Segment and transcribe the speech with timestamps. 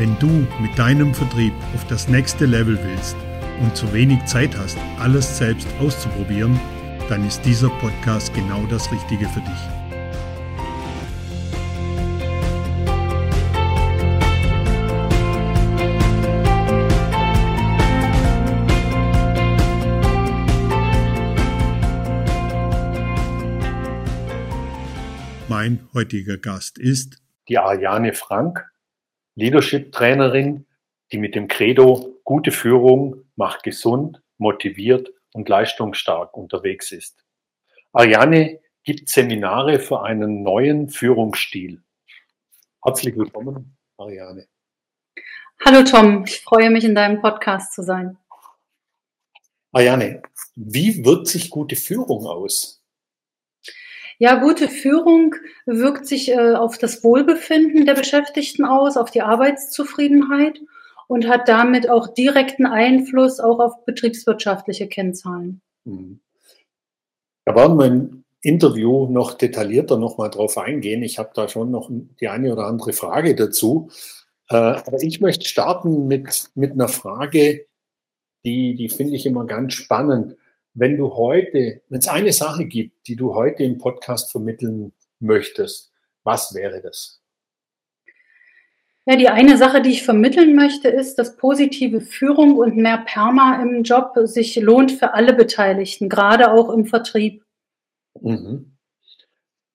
[0.00, 3.18] Wenn du mit deinem Vertrieb auf das nächste Level willst
[3.60, 6.58] und zu wenig Zeit hast, alles selbst auszuprobieren,
[7.10, 9.50] dann ist dieser Podcast genau das Richtige für dich.
[25.46, 27.18] Mein heutiger Gast ist
[27.50, 28.64] die Ariane Frank,
[29.36, 30.66] Leadership-Trainerin,
[31.12, 37.24] die mit dem Credo gute Führung macht gesund, motiviert und leistungsstark unterwegs ist.
[37.92, 41.82] Ariane gibt Seminare für einen neuen Führungsstil.
[42.84, 44.48] Herzlich willkommen, Ariane.
[45.64, 48.16] Hallo Tom, ich freue mich in deinem Podcast zu sein.
[49.72, 50.22] Ariane,
[50.56, 52.79] wie wirkt sich gute Führung aus?
[54.22, 60.60] Ja, gute Führung wirkt sich äh, auf das Wohlbefinden der Beschäftigten aus, auf die Arbeitszufriedenheit
[61.08, 65.62] und hat damit auch direkten Einfluss auch auf betriebswirtschaftliche Kennzahlen.
[65.84, 66.20] Mhm.
[67.46, 71.02] Da werden wir im Interview noch detaillierter nochmal drauf eingehen.
[71.02, 71.90] Ich habe da schon noch
[72.20, 73.90] die eine oder andere Frage dazu.
[74.50, 77.64] Äh, aber ich möchte starten mit, mit einer Frage,
[78.44, 80.36] die, die finde ich immer ganz spannend
[80.74, 85.92] wenn du heute, wenn es eine Sache gibt, die du heute im Podcast vermitteln möchtest,
[86.22, 87.20] was wäre das?
[89.06, 93.60] Ja, die eine Sache, die ich vermitteln möchte, ist, dass positive Führung und mehr Perma
[93.62, 97.42] im Job sich lohnt für alle Beteiligten, gerade auch im Vertrieb.
[98.20, 98.76] Mhm.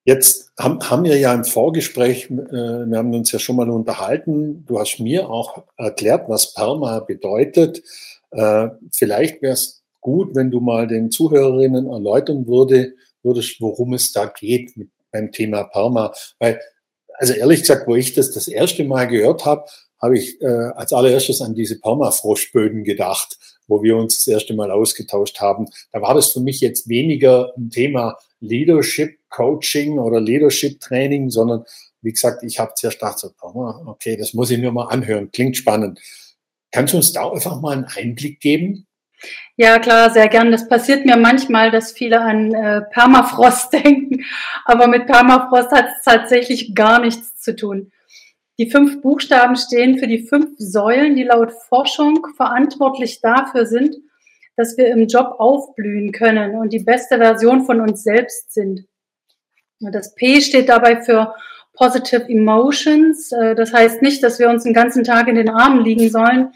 [0.05, 4.63] Jetzt haben, haben wir ja im Vorgespräch, äh, wir haben uns ja schon mal unterhalten,
[4.67, 7.81] du hast mir auch erklärt, was Perma bedeutet.
[8.29, 12.93] Äh, vielleicht wäre es gut, wenn du mal den Zuhörerinnen erläutern würde,
[13.23, 16.13] würdest, worum es da geht mit, beim Thema Parma.
[16.38, 16.61] Weil,
[17.16, 19.66] also ehrlich gesagt, wo ich das das erste Mal gehört habe,
[19.99, 20.45] habe ich äh,
[20.75, 25.66] als allererstes an diese Permafroschböden gedacht, wo wir uns das erste Mal ausgetauscht haben.
[25.91, 31.63] Da war das für mich jetzt weniger ein Thema Leadership Coaching oder Leadership Training, sondern
[32.03, 35.57] wie gesagt, ich habe zuerst gedacht, so, okay, das muss ich mir mal anhören, klingt
[35.57, 35.99] spannend.
[36.72, 38.85] Kannst du uns da einfach mal einen Einblick geben?
[39.57, 40.51] Ja, klar, sehr gern.
[40.51, 44.25] Das passiert mir manchmal, dass viele an äh, Permafrost denken,
[44.65, 47.91] aber mit Permafrost hat es tatsächlich gar nichts zu tun.
[48.57, 53.95] Die fünf Buchstaben stehen für die fünf Säulen, die laut Forschung verantwortlich dafür sind,
[54.55, 58.85] dass wir im Job aufblühen können und die beste Version von uns selbst sind.
[59.79, 61.35] Das P steht dabei für
[61.73, 63.31] Positive Emotions.
[63.31, 66.53] Äh, das heißt nicht, dass wir uns den ganzen Tag in den Armen liegen sollen,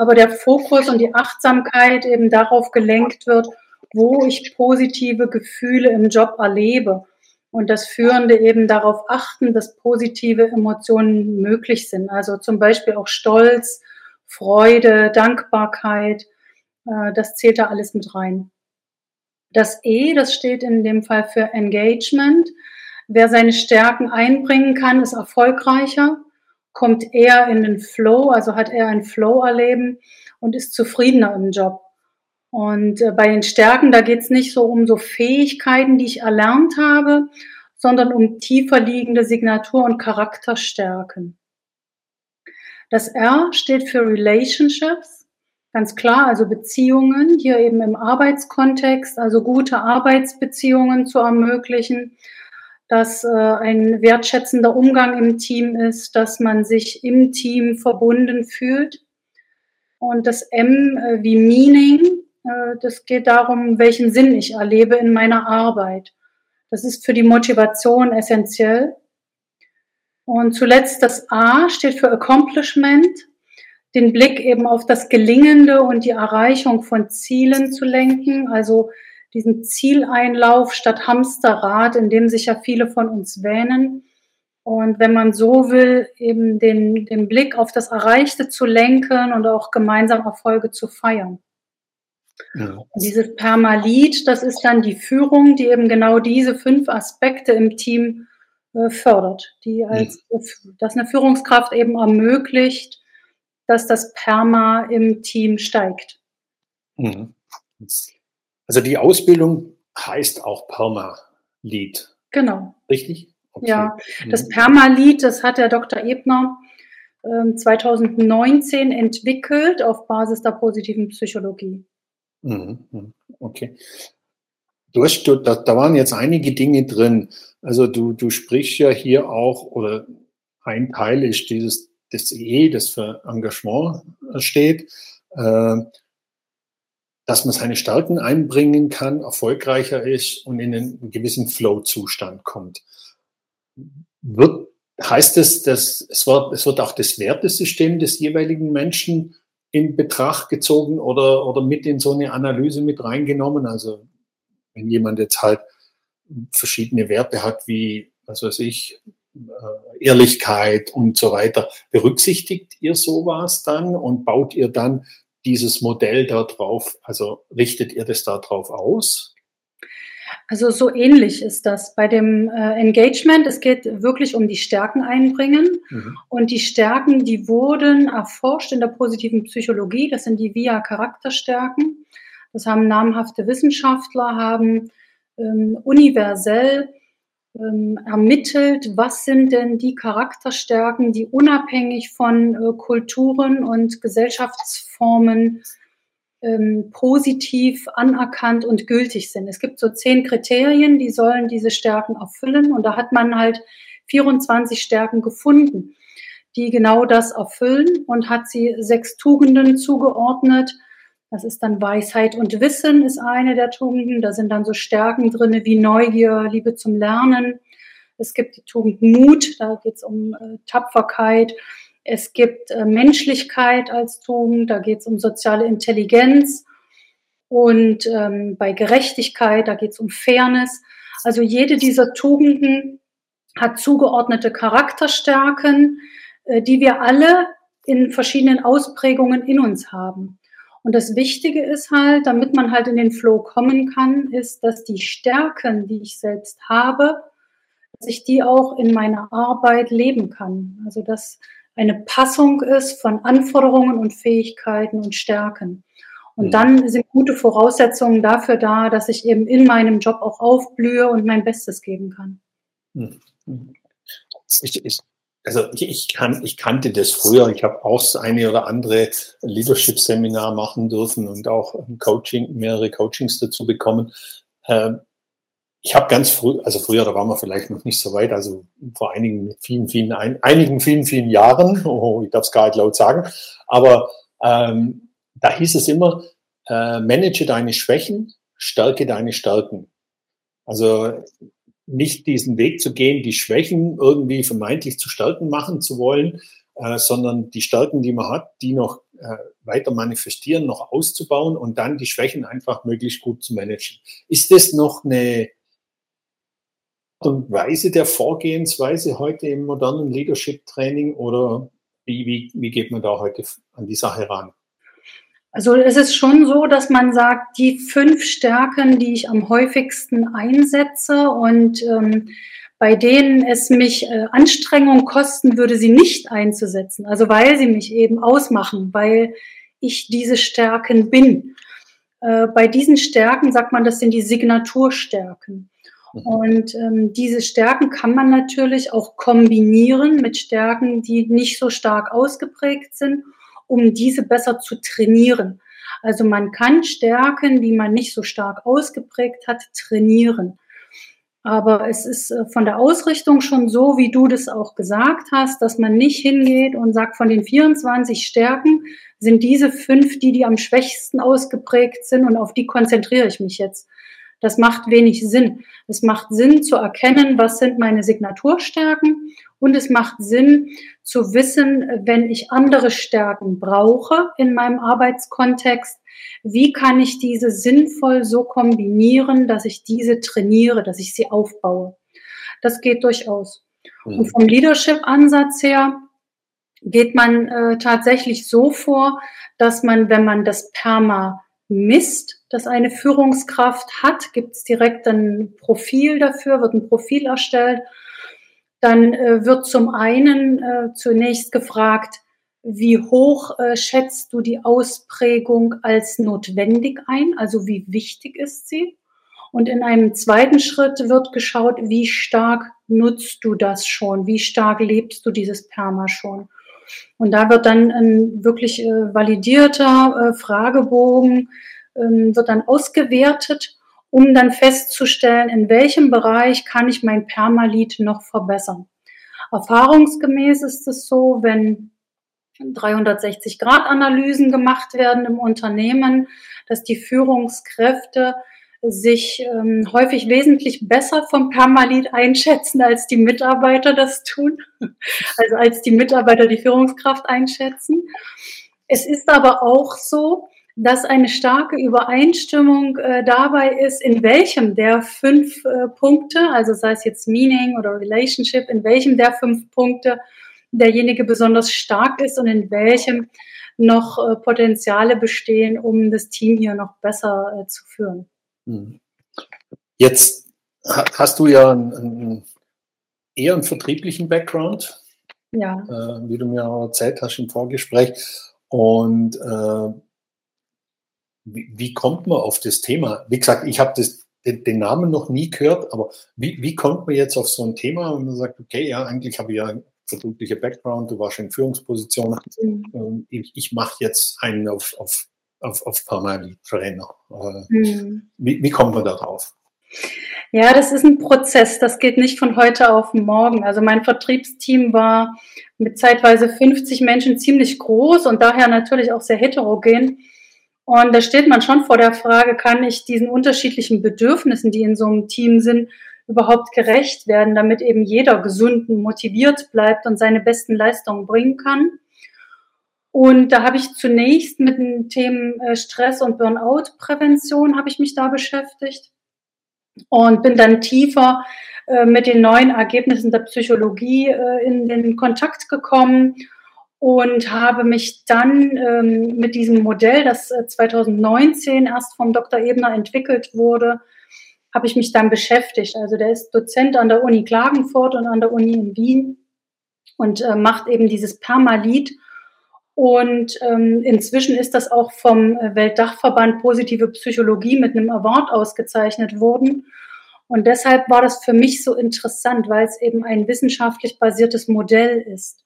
[0.00, 3.46] aber der Fokus und die Achtsamkeit eben darauf gelenkt wird,
[3.92, 7.04] wo ich positive Gefühle im Job erlebe.
[7.50, 12.08] Und das Führende eben darauf achten, dass positive Emotionen möglich sind.
[12.08, 13.82] Also zum Beispiel auch Stolz,
[14.26, 16.24] Freude, Dankbarkeit.
[16.86, 18.50] Äh, das zählt da alles mit rein.
[19.52, 22.48] Das E, das steht in dem Fall für Engagement.
[23.06, 26.16] Wer seine Stärken einbringen kann, ist erfolgreicher
[26.72, 29.98] kommt eher in den Flow, also hat eher ein Flow-Erleben
[30.38, 31.80] und ist zufriedener im Job.
[32.50, 36.20] Und äh, bei den Stärken, da geht es nicht so um so Fähigkeiten, die ich
[36.20, 37.28] erlernt habe,
[37.76, 41.38] sondern um tiefer liegende Signatur- und Charakterstärken.
[42.90, 45.28] Das R steht für Relationships,
[45.72, 52.16] ganz klar, also Beziehungen, hier eben im Arbeitskontext, also gute Arbeitsbeziehungen zu ermöglichen,
[52.90, 59.00] dass äh, ein wertschätzender Umgang im Team ist, dass man sich im Team verbunden fühlt.
[60.00, 62.00] Und das M äh, wie Meaning,
[62.42, 66.12] äh, das geht darum, welchen Sinn ich erlebe in meiner Arbeit.
[66.72, 68.96] Das ist für die Motivation essentiell.
[70.24, 73.06] Und zuletzt das A steht für Accomplishment,
[73.94, 78.90] den Blick eben auf das Gelingende und die Erreichung von Zielen zu lenken, also
[79.34, 84.04] diesen Zieleinlauf statt Hamsterrad, in dem sich ja viele von uns wähnen.
[84.62, 89.46] Und wenn man so will, eben den, den Blick auf das Erreichte zu lenken und
[89.46, 91.38] auch gemeinsam Erfolge zu feiern.
[92.54, 92.84] Ja.
[92.96, 98.28] Dieses Permalit, das ist dann die Führung, die eben genau diese fünf Aspekte im Team
[98.72, 99.90] äh, fördert, die mhm.
[99.90, 100.76] als, mhm.
[100.78, 103.00] dass eine Führungskraft eben ermöglicht,
[103.66, 106.20] dass das Perma im Team steigt.
[106.96, 107.34] Mhm.
[108.70, 112.16] Also die Ausbildung heißt auch Perma-Lead.
[112.30, 112.76] Genau.
[112.88, 113.34] Richtig?
[113.50, 113.68] Okay.
[113.68, 114.30] Ja, mhm.
[114.30, 116.04] das Perma-Lead, das hat der Dr.
[116.04, 116.56] Ebner
[117.56, 121.84] 2019 ähm, entwickelt auf Basis der positiven Psychologie.
[122.42, 123.12] Mhm.
[123.40, 123.74] Okay.
[124.92, 127.30] Du hast, du, da, da waren jetzt einige Dinge drin.
[127.62, 130.06] Also du, du sprichst ja hier auch, oder
[130.62, 134.02] ein Teil ist dieses das E, das für Engagement
[134.36, 134.92] steht,
[135.30, 135.76] äh,
[137.26, 142.82] dass man seine Stärken einbringen kann, erfolgreicher ist und in einen gewissen Flow-Zustand kommt.
[144.22, 144.68] Wird,
[145.02, 149.36] heißt es, dass es wird, es wird auch das Wertesystem des jeweiligen Menschen
[149.70, 153.66] in Betracht gezogen oder, oder mit in so eine Analyse mit reingenommen?
[153.66, 154.06] Also
[154.74, 155.60] wenn jemand jetzt halt
[156.52, 159.00] verschiedene Werte hat, wie, was weiß ich,
[159.34, 165.06] äh, Ehrlichkeit und so weiter, berücksichtigt ihr sowas dann und baut ihr dann
[165.44, 169.34] dieses Modell darauf, also richtet ihr das darauf aus?
[170.48, 173.46] Also so ähnlich ist das bei dem äh, Engagement.
[173.46, 175.78] Es geht wirklich um die Stärken einbringen.
[175.90, 176.16] Mhm.
[176.28, 180.10] Und die Stärken, die wurden erforscht in der positiven Psychologie.
[180.10, 182.04] Das sind die VIA-Charakterstärken.
[182.52, 184.90] Das haben namhafte Wissenschaftler, haben
[185.38, 186.88] ähm, universell
[187.54, 195.62] ermittelt, was sind denn die Charakterstärken, die unabhängig von äh, Kulturen und Gesellschaftsformen
[196.42, 199.48] ähm, positiv anerkannt und gültig sind.
[199.48, 203.60] Es gibt so zehn Kriterien, die sollen diese Stärken erfüllen und da hat man halt
[204.06, 205.96] 24 Stärken gefunden,
[206.56, 210.72] die genau das erfüllen und hat sie sechs Tugenden zugeordnet,
[211.30, 214.20] das ist dann Weisheit und Wissen ist eine der Tugenden.
[214.20, 217.60] Da sind dann so Stärken drinne wie Neugier, Liebe zum Lernen.
[218.18, 221.54] Es gibt die Tugend Mut, da geht es um äh, Tapferkeit.
[222.02, 226.64] Es gibt äh, Menschlichkeit als Tugend, da geht es um soziale Intelligenz.
[227.48, 230.82] Und ähm, bei Gerechtigkeit, da geht es um Fairness.
[231.22, 233.00] Also jede dieser Tugenden
[233.56, 236.00] hat zugeordnete Charakterstärken,
[236.44, 237.46] äh, die wir alle
[237.86, 240.39] in verschiedenen Ausprägungen in uns haben.
[240.82, 244.84] Und das Wichtige ist halt, damit man halt in den Flow kommen kann, ist, dass
[244.84, 247.22] die Stärken, die ich selbst habe,
[247.98, 250.78] dass ich die auch in meiner Arbeit leben kann.
[250.86, 251.38] Also dass
[251.76, 255.84] eine Passung ist von Anforderungen und Fähigkeiten und Stärken.
[256.34, 256.50] Und mhm.
[256.50, 261.26] dann sind gute Voraussetzungen dafür da, dass ich eben in meinem Job auch aufblühe und
[261.26, 262.40] mein Bestes geben kann.
[262.94, 263.20] Mhm.
[264.62, 264.98] Ich, ich,
[265.44, 267.48] also ich, ich, kann, ich kannte das früher.
[267.48, 269.10] Ich habe auch das eine oder andere
[269.42, 274.12] Leadership-Seminar machen dürfen und auch Coaching, mehrere Coachings dazu bekommen.
[274.68, 275.00] Ähm,
[275.82, 278.66] ich habe ganz früh, also früher, da waren wir vielleicht noch nicht so weit, also
[278.94, 282.76] vor einigen vielen, vielen, ein, einigen vielen, vielen Jahren, oh, ich darf es gar nicht
[282.76, 283.30] laut sagen,
[283.66, 284.10] aber
[284.42, 286.22] ähm, da hieß es immer,
[286.68, 289.90] äh, manage deine Schwächen, stärke deine Stärken.
[290.66, 291.24] Also
[291.92, 296.40] nicht diesen Weg zu gehen, die Schwächen irgendwie vermeintlich zu Stärken machen zu wollen,
[296.76, 301.78] äh, sondern die Stärken, die man hat, die noch äh, weiter manifestieren, noch auszubauen und
[301.78, 303.98] dann die Schwächen einfach möglichst gut zu managen.
[304.28, 305.48] Ist das noch eine
[307.18, 311.70] Art und Weise der Vorgehensweise heute im modernen Leadership Training oder
[312.06, 314.52] wie, wie, wie geht man da heute an die Sache ran?
[315.52, 320.34] Also es ist schon so, dass man sagt, die fünf Stärken, die ich am häufigsten
[320.34, 322.28] einsetze und ähm,
[322.78, 327.04] bei denen es mich äh, Anstrengung kosten würde, sie nicht einzusetzen.
[327.04, 329.34] Also weil sie mich eben ausmachen, weil
[329.80, 331.56] ich diese Stärken bin.
[332.20, 335.68] Äh, bei diesen Stärken sagt man, das sind die Signaturstärken.
[336.12, 336.22] Mhm.
[336.22, 342.12] Und ähm, diese Stärken kann man natürlich auch kombinieren mit Stärken, die nicht so stark
[342.12, 343.24] ausgeprägt sind
[343.70, 345.60] um diese besser zu trainieren.
[346.02, 350.58] Also man kann Stärken, die man nicht so stark ausgeprägt hat, trainieren.
[351.42, 355.62] Aber es ist äh, von der Ausrichtung schon so, wie du das auch gesagt hast,
[355.62, 358.82] dass man nicht hingeht und sagt, von den 24 Stärken
[359.18, 363.56] sind diese fünf die, die am schwächsten ausgeprägt sind und auf die konzentriere ich mich
[363.58, 363.88] jetzt.
[364.40, 365.64] Das macht wenig Sinn.
[365.86, 370.70] Es macht Sinn zu erkennen, was sind meine Signaturstärken und es macht Sinn
[371.02, 376.00] zu wissen, wenn ich andere Stärken brauche in meinem Arbeitskontext,
[376.42, 381.96] wie kann ich diese sinnvoll so kombinieren, dass ich diese trainiere, dass ich sie aufbaue.
[382.62, 383.64] Das geht durchaus.
[384.04, 384.20] Mhm.
[384.20, 386.00] Und vom Leadership-Ansatz her
[386.82, 389.20] geht man äh, tatsächlich so vor,
[389.58, 395.54] dass man, wenn man das Perma misst, dass eine Führungskraft hat, gibt es direkt ein
[395.60, 397.82] Profil dafür, wird ein Profil erstellt
[398.80, 402.16] dann äh, wird zum einen äh, zunächst gefragt,
[402.62, 407.34] wie hoch äh, schätzt du die Ausprägung als notwendig ein?
[407.38, 408.96] Also wie wichtig ist sie?
[409.52, 414.26] Und in einem zweiten Schritt wird geschaut, wie stark nutzt du das schon?
[414.26, 416.48] Wie stark lebst du dieses Perma schon?
[417.18, 421.48] Und da wird dann ein wirklich äh, validierter äh, Fragebogen,
[421.96, 423.76] ähm, wird dann ausgewertet,
[424.10, 428.88] um dann festzustellen, in welchem Bereich kann ich mein Permalit noch verbessern.
[429.52, 431.92] Erfahrungsgemäß ist es so, wenn
[432.60, 436.28] 360-Grad-Analysen gemacht werden im Unternehmen,
[436.66, 438.34] dass die Führungskräfte
[438.82, 445.82] sich ähm, häufig wesentlich besser vom Permalit einschätzen, als die Mitarbeiter das tun, also als
[445.82, 448.02] die Mitarbeiter die Führungskraft einschätzen.
[448.88, 450.48] Es ist aber auch so,
[450.82, 456.92] dass eine starke Übereinstimmung äh, dabei ist, in welchem der fünf äh, Punkte, also sei
[456.92, 460.18] es jetzt Meaning oder Relationship, in welchem der fünf Punkte
[460.72, 463.28] derjenige besonders stark ist und in welchem
[463.76, 468.26] noch äh, Potenziale bestehen, um das Team hier noch besser äh, zu führen.
[468.66, 469.00] Hm.
[469.98, 470.48] Jetzt
[470.86, 472.44] hast du ja einen, einen
[473.36, 474.98] eher einen vertrieblichen Background,
[475.52, 475.74] ja.
[475.74, 478.12] äh, wie du mir auch erzählt hast im Vorgespräch.
[478.68, 480.00] Und äh,
[481.44, 483.26] wie, wie, kommt man auf das Thema?
[483.28, 483.92] Wie gesagt, ich habe
[484.44, 487.76] den, den, Namen noch nie gehört, aber wie, wie kommt man jetzt auf so ein
[487.76, 491.38] Thema und man sagt, okay, ja, eigentlich habe ich ja einen vertrieblichen Background, du warst
[491.38, 493.26] in Führungsposition, mhm.
[493.30, 495.30] ich, ich mache jetzt einen auf, auf
[495.60, 497.08] auf, auf Permanent-Trainer.
[497.68, 498.30] Mhm.
[498.38, 499.52] Wie, wie kommt man darauf?
[500.52, 501.78] Ja, das ist ein Prozess.
[501.78, 503.64] Das geht nicht von heute auf morgen.
[503.64, 505.36] Also mein Vertriebsteam war
[505.78, 510.18] mit zeitweise 50 Menschen ziemlich groß und daher natürlich auch sehr heterogen.
[510.84, 514.96] Und da steht man schon vor der Frage, kann ich diesen unterschiedlichen Bedürfnissen, die in
[514.96, 515.88] so einem Team sind,
[516.26, 521.56] überhaupt gerecht werden, damit eben jeder gesund und motiviert bleibt und seine besten Leistungen bringen
[521.56, 521.90] kann.
[523.12, 528.14] Und da habe ich zunächst mit den Themen äh, Stress und Burnout-Prävention habe ich mich
[528.14, 529.10] da beschäftigt
[530.08, 531.44] und bin dann tiefer
[531.86, 536.36] äh, mit den neuen Ergebnissen der Psychologie äh, in den Kontakt gekommen
[537.00, 542.60] und habe mich dann ähm, mit diesem Modell, das 2019 erst vom Dr.
[542.60, 544.00] Ebner entwickelt wurde,
[544.72, 545.96] habe ich mich dann beschäftigt.
[545.96, 549.46] Also der ist Dozent an der Uni Klagenfurt und an der Uni in Wien
[550.16, 552.12] und macht eben dieses Permalit
[553.02, 559.40] und ähm, inzwischen ist das auch vom äh, Weltdachverband Positive Psychologie mit einem Award ausgezeichnet
[559.40, 559.86] worden.
[560.48, 565.18] Und deshalb war das für mich so interessant, weil es eben ein wissenschaftlich basiertes Modell
[565.18, 565.64] ist.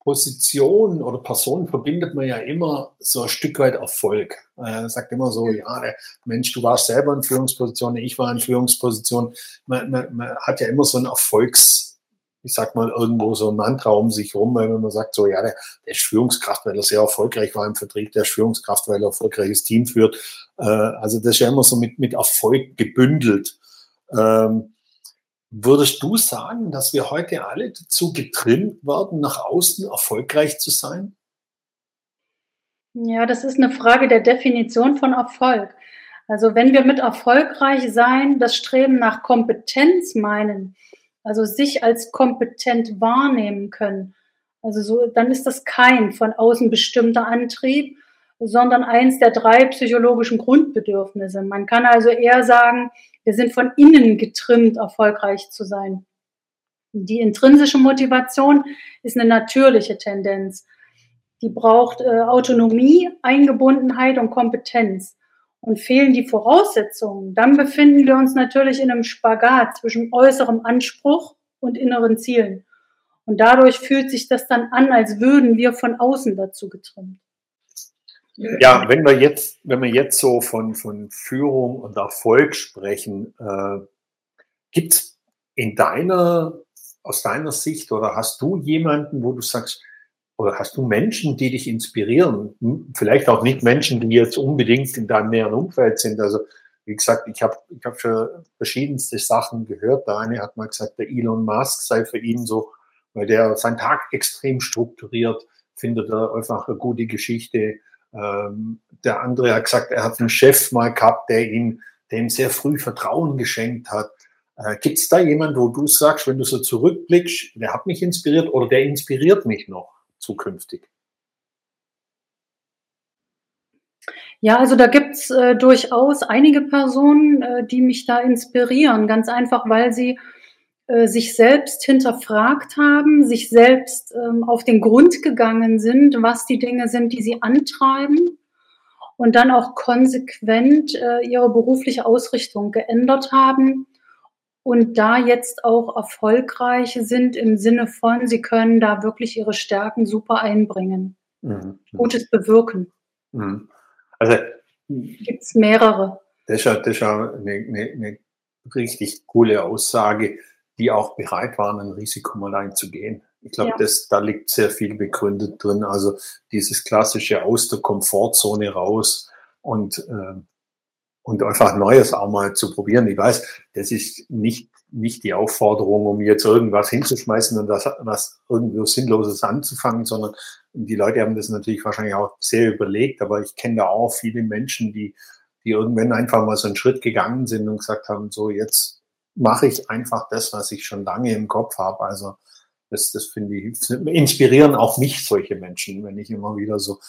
[0.04, 4.36] Position oder Person verbindet man ja immer so ein Stück weit Erfolg.
[4.58, 5.82] Er sagt immer so, ja,
[6.26, 9.34] Mensch, du warst selber in Führungsposition, ich war in Führungsposition.
[9.66, 12.00] Man, man, man hat ja immer so ein Erfolgs,
[12.44, 15.42] ich sag mal, irgendwo so ein Mantra um sich rum, weil man sagt so, ja,
[15.42, 19.02] der, der ist Führungskraft, weil er sehr erfolgreich war im Vertrieb, der ist Führungskraft, weil
[19.02, 20.18] er erfolgreiches Team führt.
[20.58, 23.58] Äh, also das ist ja immer so mit, mit Erfolg gebündelt.
[24.12, 24.72] Ähm,
[25.56, 31.16] Würdest du sagen, dass wir heute alle dazu getrimmt werden, nach außen erfolgreich zu sein?
[32.96, 35.70] Ja, das ist eine Frage der Definition von Erfolg.
[36.28, 40.76] Also wenn wir mit erfolgreich sein das Streben nach Kompetenz meinen,
[41.24, 44.16] also sich als kompetent wahrnehmen können,
[44.63, 47.96] also so, dann ist das kein von außen bestimmter Antrieb,
[48.39, 51.44] sondern eins der drei psychologischen Grundbedürfnisse.
[51.44, 52.89] Man kann also eher sagen,
[53.23, 56.05] wir sind von innen getrimmt, erfolgreich zu sein.
[56.91, 58.63] Die intrinsische Motivation
[59.01, 60.65] ist eine natürliche Tendenz.
[61.41, 65.17] Die braucht äh, Autonomie, Eingebundenheit und Kompetenz.
[65.59, 71.38] Und fehlen die Voraussetzungen, dann befinden wir uns natürlich in einem Spagat zwischen äußerem Anspruch
[71.62, 72.65] und inneren Zielen.
[73.23, 77.19] Und dadurch fühlt sich das dann an, als würden wir von außen dazu getrimmt.
[78.36, 83.86] Ja, wenn wir jetzt, wenn wir jetzt so von, von Führung und Erfolg sprechen, äh,
[84.72, 85.19] gibt es
[85.56, 86.60] in deiner,
[87.04, 89.84] aus deiner Sicht oder hast du jemanden, wo du sagst,
[90.36, 92.56] oder hast du Menschen, die dich inspirieren?
[92.96, 96.19] Vielleicht auch nicht Menschen, die jetzt unbedingt in deinem näheren Umfeld sind.
[96.19, 96.39] Also
[96.86, 100.08] wie gesagt, ich habe ich hab schon verschiedenste Sachen gehört.
[100.08, 102.72] Der eine hat mal gesagt, der Elon Musk sei für ihn so,
[103.13, 107.76] weil der seinen Tag extrem strukturiert, findet er einfach eine gute Geschichte
[108.13, 112.30] ähm, der andere hat gesagt, er hat einen Chef mal gehabt, der ihm, der ihm
[112.30, 114.12] sehr früh Vertrauen geschenkt hat.
[114.56, 118.02] Äh, Gibt es da jemanden, wo du sagst, wenn du so zurückblickst, der hat mich
[118.02, 120.88] inspiriert oder der inspiriert mich noch zukünftig?
[124.41, 129.69] Ja, also da gibt's äh, durchaus einige Personen, äh, die mich da inspirieren, ganz einfach,
[129.69, 130.19] weil sie
[130.88, 136.60] äh, sich selbst hinterfragt haben, sich selbst ähm, auf den Grund gegangen sind, was die
[136.60, 138.38] Dinge sind, die sie antreiben
[139.15, 143.88] und dann auch konsequent äh, ihre berufliche Ausrichtung geändert haben
[144.63, 150.06] und da jetzt auch erfolgreich sind im Sinne von, sie können da wirklich ihre Stärken
[150.06, 151.80] super einbringen, mhm.
[151.96, 152.91] Gutes bewirken.
[153.32, 153.69] Mhm.
[154.19, 154.38] Also
[154.88, 156.19] gibt es mehrere.
[156.48, 158.17] Das ist ja, das ist ja eine, eine, eine
[158.74, 160.39] richtig coole Aussage,
[160.77, 163.23] die auch bereit waren, ein Risiko mal einzugehen.
[163.41, 163.88] Ich glaube, ja.
[164.09, 165.83] da liegt sehr viel begründet drin.
[165.83, 166.17] Also
[166.51, 169.29] dieses klassische aus der Komfortzone raus
[169.62, 170.41] und äh,
[171.23, 173.07] und einfach Neues auch mal zu probieren.
[173.07, 178.39] Ich weiß, das ist nicht, nicht die Aufforderung, um jetzt irgendwas hinzuschmeißen und das, was
[178.49, 180.33] irgendwo Sinnloses anzufangen, sondern
[180.73, 184.43] die Leute haben das natürlich wahrscheinlich auch sehr überlegt, aber ich kenne da auch viele
[184.43, 185.15] Menschen, die,
[185.63, 189.03] die irgendwann einfach mal so einen Schritt gegangen sind und gesagt haben, so jetzt
[189.36, 192.02] mache ich einfach das, was ich schon lange im Kopf habe.
[192.02, 192.36] Also
[192.89, 197.00] das, das finde ich, inspirieren auch mich solche Menschen, wenn ich immer wieder so,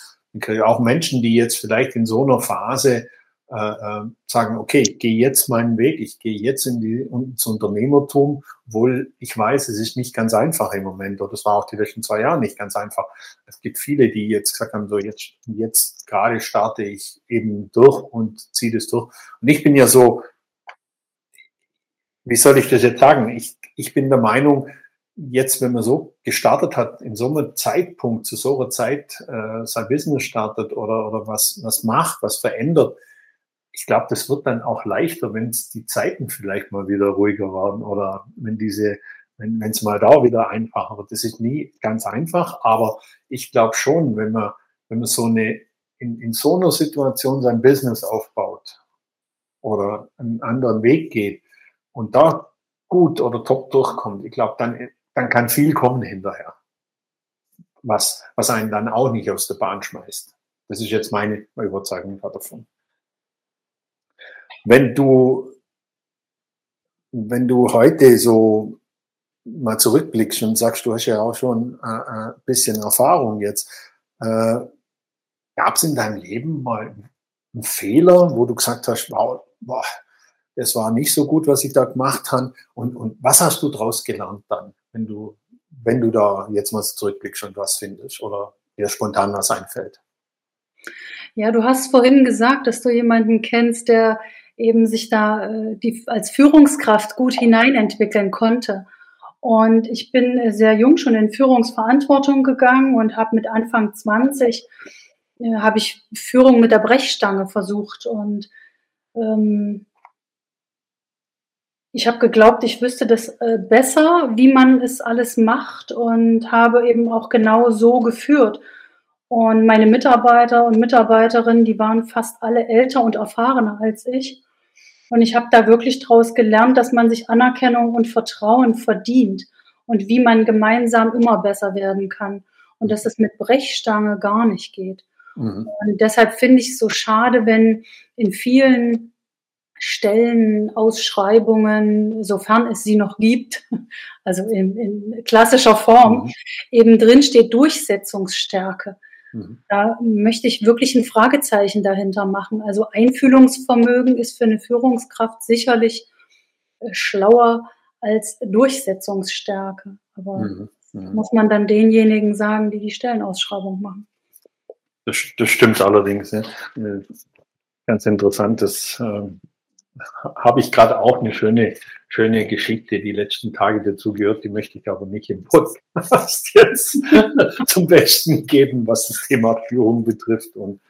[0.64, 3.06] auch Menschen, die jetzt vielleicht in so einer Phase
[3.50, 7.46] äh, äh, sagen, okay, ich gehe jetzt meinen Weg, ich gehe jetzt in die, ins
[7.46, 11.66] Unternehmertum, obwohl ich weiß, es ist nicht ganz einfach im Moment oder es war auch
[11.66, 13.04] die letzten zwei Jahre nicht ganz einfach.
[13.46, 18.02] Es gibt viele, die jetzt gesagt haben, so jetzt, jetzt gerade starte ich eben durch
[18.02, 19.12] und ziehe das durch.
[19.40, 20.22] Und ich bin ja so,
[22.24, 23.28] wie soll ich das jetzt sagen?
[23.30, 24.68] Ich, ich bin der Meinung,
[25.16, 29.64] jetzt, wenn man so gestartet hat, in so einem Zeitpunkt, zu so einer Zeit äh,
[29.64, 32.96] sein Business startet oder, oder was, was macht, was verändert,
[33.72, 37.52] ich glaube, das wird dann auch leichter, wenn es die Zeiten vielleicht mal wieder ruhiger
[37.52, 38.98] werden oder wenn diese,
[39.36, 41.10] wenn es mal da wieder einfacher wird.
[41.10, 44.52] Das ist nie ganz einfach, aber ich glaube schon, wenn man,
[44.88, 45.60] wenn man so eine,
[45.98, 48.80] in, in so einer Situation sein Business aufbaut
[49.60, 51.43] oder einen anderen Weg geht
[51.94, 52.50] und da
[52.88, 56.54] gut oder top durchkommt, ich glaube, dann, dann kann viel kommen hinterher.
[57.82, 60.34] Was, was einen dann auch nicht aus der Bahn schmeißt.
[60.68, 62.66] Das ist jetzt meine Überzeugung davon.
[64.64, 65.52] Wenn du,
[67.12, 68.80] wenn du heute so
[69.44, 73.70] mal zurückblickst und sagst, du hast ja auch schon äh, ein äh, bisschen Erfahrung jetzt,
[74.20, 74.60] äh,
[75.56, 76.94] gab es in deinem Leben mal
[77.52, 79.84] einen Fehler, wo du gesagt hast, wow, boah,
[80.56, 82.52] das war nicht so gut, was ich da gemacht habe.
[82.74, 85.36] Und, und was hast du daraus gelernt dann, wenn du,
[85.82, 90.00] wenn du da jetzt mal zurückblickst und was findest oder dir spontan was einfällt?
[91.34, 94.20] Ja, du hast vorhin gesagt, dass du jemanden kennst, der
[94.56, 98.86] eben sich da äh, die, als Führungskraft gut hineinentwickeln konnte.
[99.40, 104.66] Und ich bin äh, sehr jung schon in Führungsverantwortung gegangen und habe mit Anfang 20
[105.40, 108.48] äh, habe ich Führung mit der Brechstange versucht und
[109.16, 109.86] ähm,
[111.94, 116.88] ich habe geglaubt, ich wüsste das äh, besser, wie man es alles macht und habe
[116.88, 118.58] eben auch genau so geführt.
[119.28, 124.42] Und meine Mitarbeiter und Mitarbeiterinnen, die waren fast alle älter und erfahrener als ich.
[125.08, 129.44] Und ich habe da wirklich daraus gelernt, dass man sich Anerkennung und Vertrauen verdient
[129.86, 132.42] und wie man gemeinsam immer besser werden kann.
[132.78, 135.04] Und dass es mit Brechstange gar nicht geht.
[135.36, 135.68] Mhm.
[135.80, 137.84] Und deshalb finde ich es so schade, wenn
[138.16, 139.13] in vielen
[139.78, 143.64] Stellen, Ausschreibungen, sofern es sie noch gibt,
[144.24, 146.32] also in, in klassischer Form, mhm.
[146.70, 148.96] eben drinsteht Durchsetzungsstärke.
[149.32, 149.58] Mhm.
[149.68, 152.62] Da möchte ich wirklich ein Fragezeichen dahinter machen.
[152.62, 156.08] Also Einfühlungsvermögen ist für eine Führungskraft sicherlich
[156.80, 157.68] äh, schlauer
[158.00, 159.98] als Durchsetzungsstärke.
[160.16, 160.68] Aber mhm.
[160.92, 161.14] Mhm.
[161.14, 164.06] muss man dann denjenigen sagen, die die Stellenausschreibung machen.
[165.04, 166.30] Das, das stimmt allerdings.
[166.30, 166.42] Ja.
[167.86, 169.28] Ganz interessantes äh,
[170.36, 171.76] habe ich gerade auch eine schöne,
[172.08, 176.98] schöne Geschichte die letzten Tage dazu gehört, die möchte ich aber nicht im Podcast jetzt
[177.66, 180.56] zum Besten geben, was das Thema Führung betrifft.
[180.56, 180.80] Und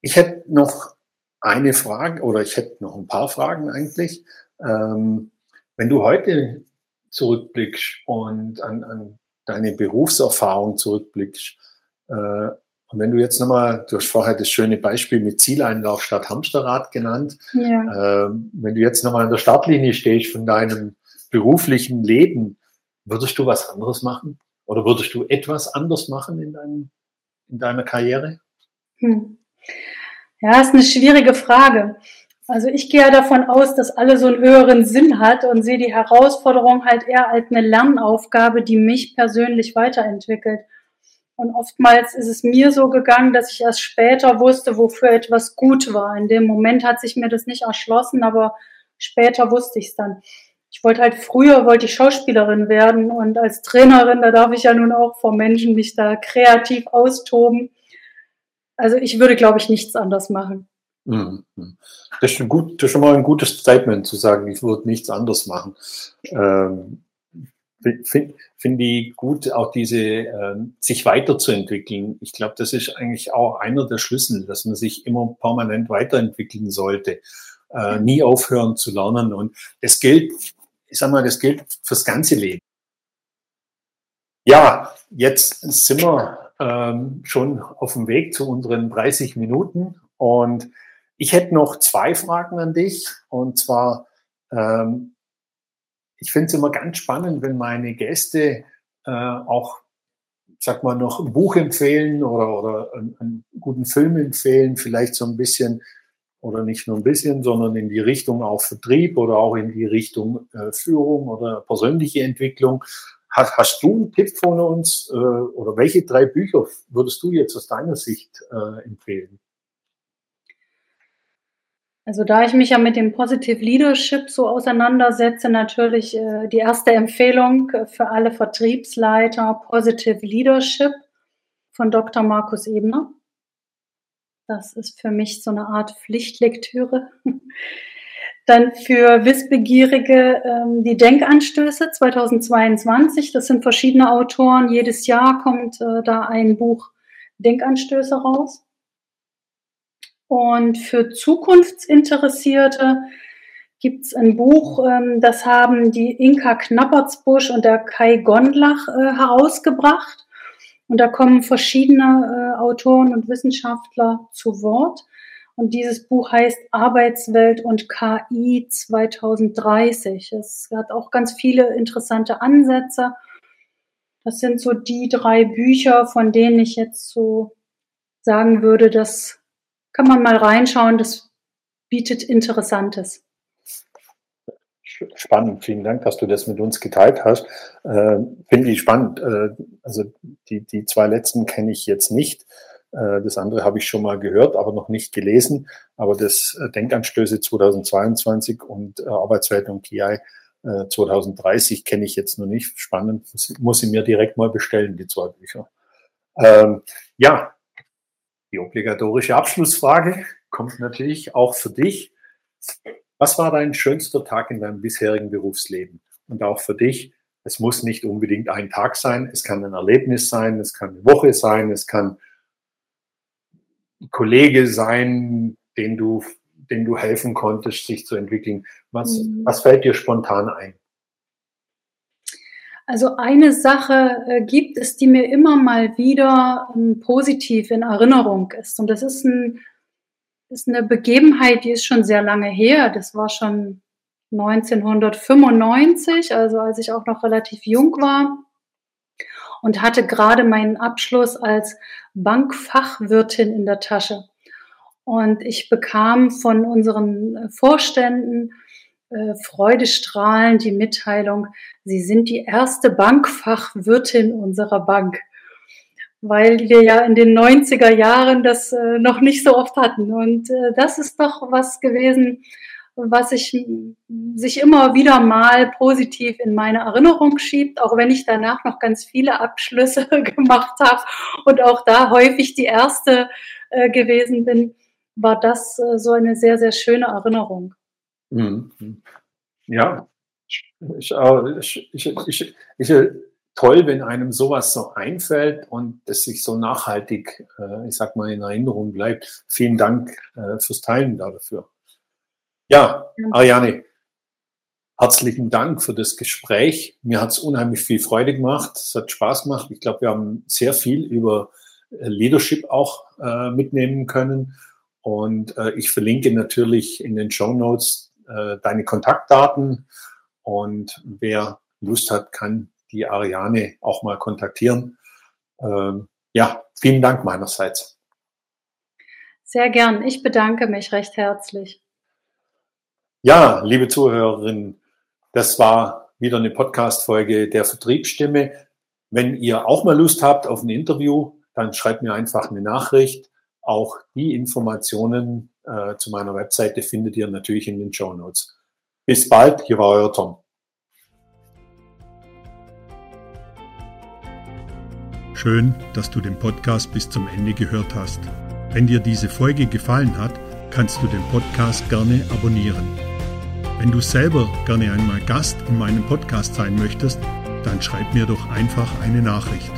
[0.00, 0.94] ich hätte noch
[1.40, 4.24] eine Frage oder ich hätte noch ein paar Fragen eigentlich.
[4.60, 5.30] Ähm,
[5.76, 6.62] wenn du heute
[7.10, 11.56] zurückblickst und an, an deine Berufserfahrung zurückblickst,
[12.08, 12.48] äh,
[12.88, 16.92] und wenn du jetzt nochmal, du hast vorher das schöne Beispiel mit Zieleinlauf statt Hamsterrad
[16.92, 18.26] genannt, ja.
[18.26, 20.96] äh, wenn du jetzt nochmal an der Startlinie stehst von deinem
[21.30, 22.56] beruflichen Leben,
[23.04, 24.38] würdest du was anderes machen?
[24.66, 26.90] Oder würdest du etwas anders machen in, deinem,
[27.48, 28.38] in deiner Karriere?
[28.98, 29.38] Hm.
[30.40, 31.96] Ja, ist eine schwierige Frage.
[32.46, 35.78] Also ich gehe ja davon aus, dass alle so einen höheren Sinn hat und sehe
[35.78, 40.60] die Herausforderung halt eher als eine Lernaufgabe, die mich persönlich weiterentwickelt.
[41.36, 45.92] Und oftmals ist es mir so gegangen, dass ich erst später wusste, wofür etwas gut
[45.92, 46.16] war.
[46.16, 48.54] In dem Moment hat sich mir das nicht erschlossen, aber
[48.98, 50.22] später wusste ich es dann.
[50.70, 54.74] ich wollte halt früher, wollte ich Schauspielerin werden und als Trainerin, da darf ich ja
[54.74, 57.70] nun auch vor Menschen mich da kreativ austoben.
[58.76, 60.68] Also ich würde, glaube ich, nichts anders machen.
[61.04, 61.44] Mhm.
[62.20, 65.10] Das ist, gut, das ist schon mal ein gutes Statement zu sagen, ich würde nichts
[65.10, 65.76] anders machen.
[66.24, 67.03] Ähm,
[68.04, 72.18] Finde find ich gut, auch diese äh, sich weiterzuentwickeln.
[72.20, 76.70] Ich glaube, das ist eigentlich auch einer der Schlüssel, dass man sich immer permanent weiterentwickeln
[76.70, 77.20] sollte,
[77.70, 79.32] äh, nie aufhören zu lernen.
[79.32, 80.32] Und das gilt,
[80.86, 82.60] ich sag mal, das gilt fürs ganze Leben.
[84.46, 90.70] Ja, jetzt sind wir ähm, schon auf dem Weg zu unseren 30 Minuten und
[91.16, 93.08] ich hätte noch zwei Fragen an dich.
[93.28, 94.06] Und zwar,
[94.50, 95.13] ähm,
[96.24, 98.64] ich finde es immer ganz spannend, wenn meine Gäste
[99.04, 99.80] äh, auch,
[100.58, 105.26] sag mal, noch ein Buch empfehlen oder, oder einen, einen guten Film empfehlen, vielleicht so
[105.26, 105.82] ein bisschen
[106.40, 109.86] oder nicht nur ein bisschen, sondern in die Richtung auch Vertrieb oder auch in die
[109.86, 112.82] Richtung äh, Führung oder persönliche Entwicklung.
[113.30, 117.56] Hast, hast du einen Tipp von uns äh, oder welche drei Bücher würdest du jetzt
[117.56, 119.40] aus deiner Sicht äh, empfehlen?
[122.06, 126.92] Also da ich mich ja mit dem Positive Leadership so auseinandersetze, natürlich äh, die erste
[126.92, 130.92] Empfehlung äh, für alle Vertriebsleiter Positive Leadership
[131.72, 132.22] von Dr.
[132.22, 133.10] Markus Ebner.
[134.46, 137.10] Das ist für mich so eine Art Pflichtlektüre.
[138.46, 143.32] Dann für Wissbegierige ähm, die Denkanstöße 2022.
[143.32, 144.68] Das sind verschiedene Autoren.
[144.70, 146.90] Jedes Jahr kommt äh, da ein Buch
[147.38, 148.63] Denkanstöße raus.
[150.28, 153.02] Und für Zukunftsinteressierte
[153.80, 159.12] gibt es ein Buch, ähm, das haben die Inka Knappertsbusch und der Kai Gondlach äh,
[159.12, 160.26] herausgebracht.
[160.88, 165.04] Und da kommen verschiedene äh, Autoren und Wissenschaftler zu Wort.
[165.56, 170.32] Und dieses Buch heißt Arbeitswelt und KI 2030.
[170.32, 173.14] Es hat auch ganz viele interessante Ansätze.
[174.24, 177.54] Das sind so die drei Bücher, von denen ich jetzt so
[178.22, 179.43] sagen würde, dass
[179.94, 181.30] kann man mal reinschauen, das
[181.88, 183.24] bietet Interessantes.
[185.14, 187.46] Spannend, vielen Dank, dass du das mit uns geteilt hast.
[187.84, 189.20] Äh, Finde ich spannend.
[189.20, 189.50] Äh,
[189.82, 190.04] also
[190.48, 192.42] die, die zwei letzten kenne ich jetzt nicht.
[192.92, 195.68] Äh, das andere habe ich schon mal gehört, aber noch nicht gelesen.
[195.96, 200.18] Aber das äh, Denkanstöße 2022 und äh, Arbeitswelt und KI
[200.64, 202.78] 2030 äh, kenne ich jetzt noch nicht.
[202.78, 203.26] Spannend,
[203.58, 205.68] muss ich mir direkt mal bestellen, die zwei Bücher.
[206.38, 206.82] Ähm,
[207.18, 207.53] ja,
[208.54, 212.12] die obligatorische Abschlussfrage kommt natürlich auch für dich.
[213.18, 216.00] Was war dein schönster Tag in deinem bisherigen Berufsleben?
[216.28, 217.12] Und auch für dich,
[217.42, 221.04] es muss nicht unbedingt ein Tag sein, es kann ein Erlebnis sein, es kann eine
[221.04, 222.16] Woche sein, es kann
[224.00, 226.22] ein Kollege sein, den du,
[226.70, 228.66] den du helfen konntest, sich zu entwickeln.
[228.92, 229.40] Was, mhm.
[229.44, 230.74] was fällt dir spontan ein?
[232.86, 238.52] Also eine Sache äh, gibt es, die mir immer mal wieder ähm, positiv in Erinnerung
[238.52, 238.78] ist.
[238.78, 239.60] Und das ist, ein,
[240.50, 242.90] ist eine Begebenheit, die ist schon sehr lange her.
[242.90, 243.80] Das war schon
[244.32, 248.38] 1995, also als ich auch noch relativ jung war
[249.62, 251.76] und hatte gerade meinen Abschluss als
[252.12, 254.24] Bankfachwirtin in der Tasche.
[255.04, 258.52] Und ich bekam von unseren Vorständen
[259.14, 261.46] äh, freudestrahlend die Mitteilung,
[261.84, 265.20] Sie sind die erste Bankfachwirtin unserer Bank,
[266.20, 270.12] weil wir ja in den 90er Jahren das äh, noch nicht so oft hatten.
[270.12, 272.42] Und äh, das ist doch was gewesen,
[272.96, 273.56] was ich,
[274.34, 279.04] sich immer wieder mal positiv in meine Erinnerung schiebt, auch wenn ich danach noch ganz
[279.04, 281.02] viele Abschlüsse gemacht habe
[281.44, 283.28] und auch da häufig die erste
[283.70, 284.74] äh, gewesen bin,
[285.16, 287.74] war das so eine sehr, sehr schöne Erinnerung.
[288.34, 289.02] Mhm.
[289.66, 290.08] Ja,
[290.46, 290.74] ich,
[291.92, 292.94] ich, ich, ich,
[293.54, 298.32] toll, wenn einem sowas so einfällt und es sich so nachhaltig, äh, ich sag mal,
[298.32, 299.44] in Erinnerung bleibt.
[299.48, 301.68] Vielen Dank äh, fürs Teilen dafür.
[302.68, 303.84] Ja, Ariane,
[304.98, 306.98] herzlichen Dank für das Gespräch.
[307.02, 308.72] Mir hat es unheimlich viel Freude gemacht.
[308.76, 309.70] Es hat Spaß gemacht.
[309.70, 311.50] Ich glaube, wir haben sehr viel über
[311.90, 313.04] äh, Leadership auch
[313.52, 314.54] mitnehmen können.
[315.02, 319.88] Und ich verlinke natürlich in den Show Notes äh, deine Kontaktdaten
[320.42, 324.98] und wer Lust hat, kann die Ariane auch mal kontaktieren.
[325.60, 327.98] Ähm, ja, vielen Dank meinerseits.
[329.42, 330.02] Sehr gern.
[330.02, 331.82] Ich bedanke mich recht herzlich.
[333.22, 334.80] Ja, liebe Zuhörerinnen,
[335.32, 338.52] das war wieder eine Podcast-Folge der Vertriebsstimme.
[339.10, 343.30] Wenn ihr auch mal Lust habt auf ein Interview, dann schreibt mir einfach eine Nachricht.
[343.62, 348.54] Auch die Informationen äh, zu meiner Webseite findet ihr natürlich in den Show Notes.
[349.06, 350.36] Bis bald, hier war euer Tom.
[355.34, 358.20] Schön, dass du den Podcast bis zum Ende gehört hast.
[358.72, 360.32] Wenn dir diese Folge gefallen hat,
[360.70, 362.86] kannst du den Podcast gerne abonnieren.
[363.78, 367.18] Wenn du selber gerne einmal Gast in meinem Podcast sein möchtest,
[367.64, 369.72] dann schreib mir doch einfach eine Nachricht.